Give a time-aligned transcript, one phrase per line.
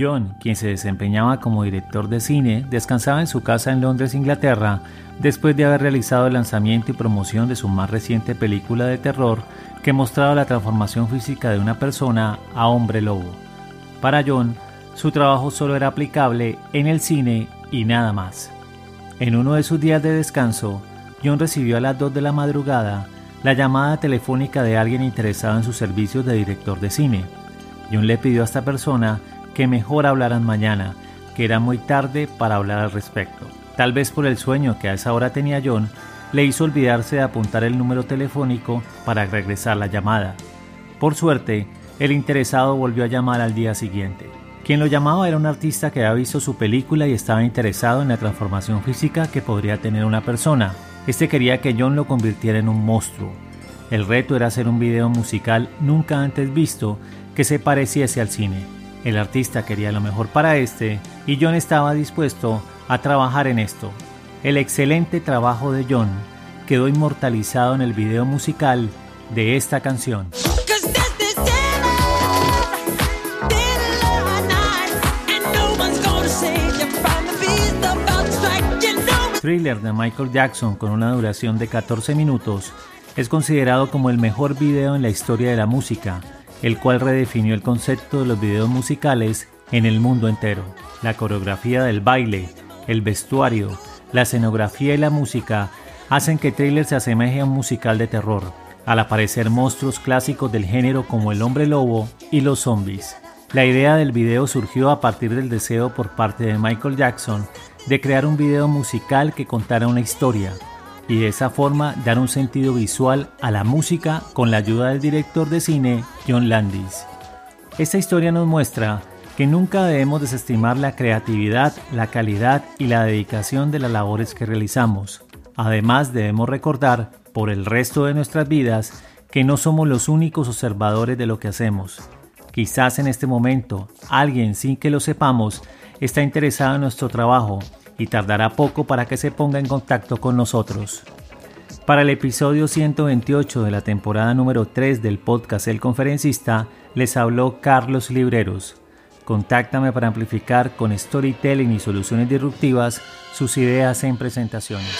[0.00, 4.80] John, quien se desempeñaba como director de cine, descansaba en su casa en Londres, Inglaterra,
[5.18, 9.42] después de haber realizado el lanzamiento y promoción de su más reciente película de terror
[9.82, 13.30] que mostraba la transformación física de una persona a hombre lobo.
[14.00, 14.56] Para John,
[14.94, 18.50] su trabajo solo era aplicable en el cine y nada más.
[19.18, 20.80] En uno de sus días de descanso,
[21.22, 23.06] John recibió a las 2 de la madrugada
[23.42, 27.24] la llamada telefónica de alguien interesado en sus servicios de director de cine.
[27.92, 29.20] John le pidió a esta persona
[29.60, 30.94] que mejor hablaran mañana,
[31.36, 33.44] que era muy tarde para hablar al respecto.
[33.76, 35.90] Tal vez por el sueño que a esa hora tenía John,
[36.32, 40.34] le hizo olvidarse de apuntar el número telefónico para regresar la llamada.
[40.98, 41.66] Por suerte,
[41.98, 44.30] el interesado volvió a llamar al día siguiente.
[44.64, 48.08] Quien lo llamaba era un artista que había visto su película y estaba interesado en
[48.08, 50.72] la transformación física que podría tener una persona.
[51.06, 53.30] Este quería que John lo convirtiera en un monstruo.
[53.90, 56.98] El reto era hacer un video musical nunca antes visto
[57.34, 58.79] que se pareciese al cine.
[59.04, 63.90] El artista quería lo mejor para este y John estaba dispuesto a trabajar en esto.
[64.42, 66.08] El excelente trabajo de John
[66.66, 68.90] quedó inmortalizado en el video musical
[69.34, 70.28] de esta canción.
[79.40, 82.74] Thriller de Michael Jackson con una duración de 14 minutos
[83.16, 86.20] es considerado como el mejor video en la historia de la música
[86.62, 90.62] el cual redefinió el concepto de los videos musicales en el mundo entero.
[91.02, 92.48] La coreografía del baile,
[92.86, 93.78] el vestuario,
[94.12, 95.70] la escenografía y la música
[96.08, 98.52] hacen que Thriller se asemeje a un musical de terror,
[98.84, 103.16] al aparecer monstruos clásicos del género como el hombre lobo y los zombies.
[103.52, 107.46] La idea del video surgió a partir del deseo por parte de Michael Jackson
[107.86, 110.52] de crear un video musical que contara una historia,
[111.10, 115.00] y de esa forma dar un sentido visual a la música con la ayuda del
[115.00, 117.04] director de cine John Landis.
[117.78, 119.02] Esta historia nos muestra
[119.36, 124.46] que nunca debemos desestimar la creatividad, la calidad y la dedicación de las labores que
[124.46, 125.24] realizamos.
[125.56, 131.18] Además debemos recordar por el resto de nuestras vidas que no somos los únicos observadores
[131.18, 132.00] de lo que hacemos.
[132.52, 135.62] Quizás en este momento alguien sin que lo sepamos
[135.98, 137.58] está interesado en nuestro trabajo
[138.00, 141.02] y tardará poco para que se ponga en contacto con nosotros.
[141.84, 147.60] Para el episodio 128 de la temporada número 3 del podcast El Conferencista, les habló
[147.60, 148.76] Carlos Libreros.
[149.26, 153.02] Contáctame para amplificar con storytelling y soluciones disruptivas
[153.34, 154.96] sus ideas en presentaciones.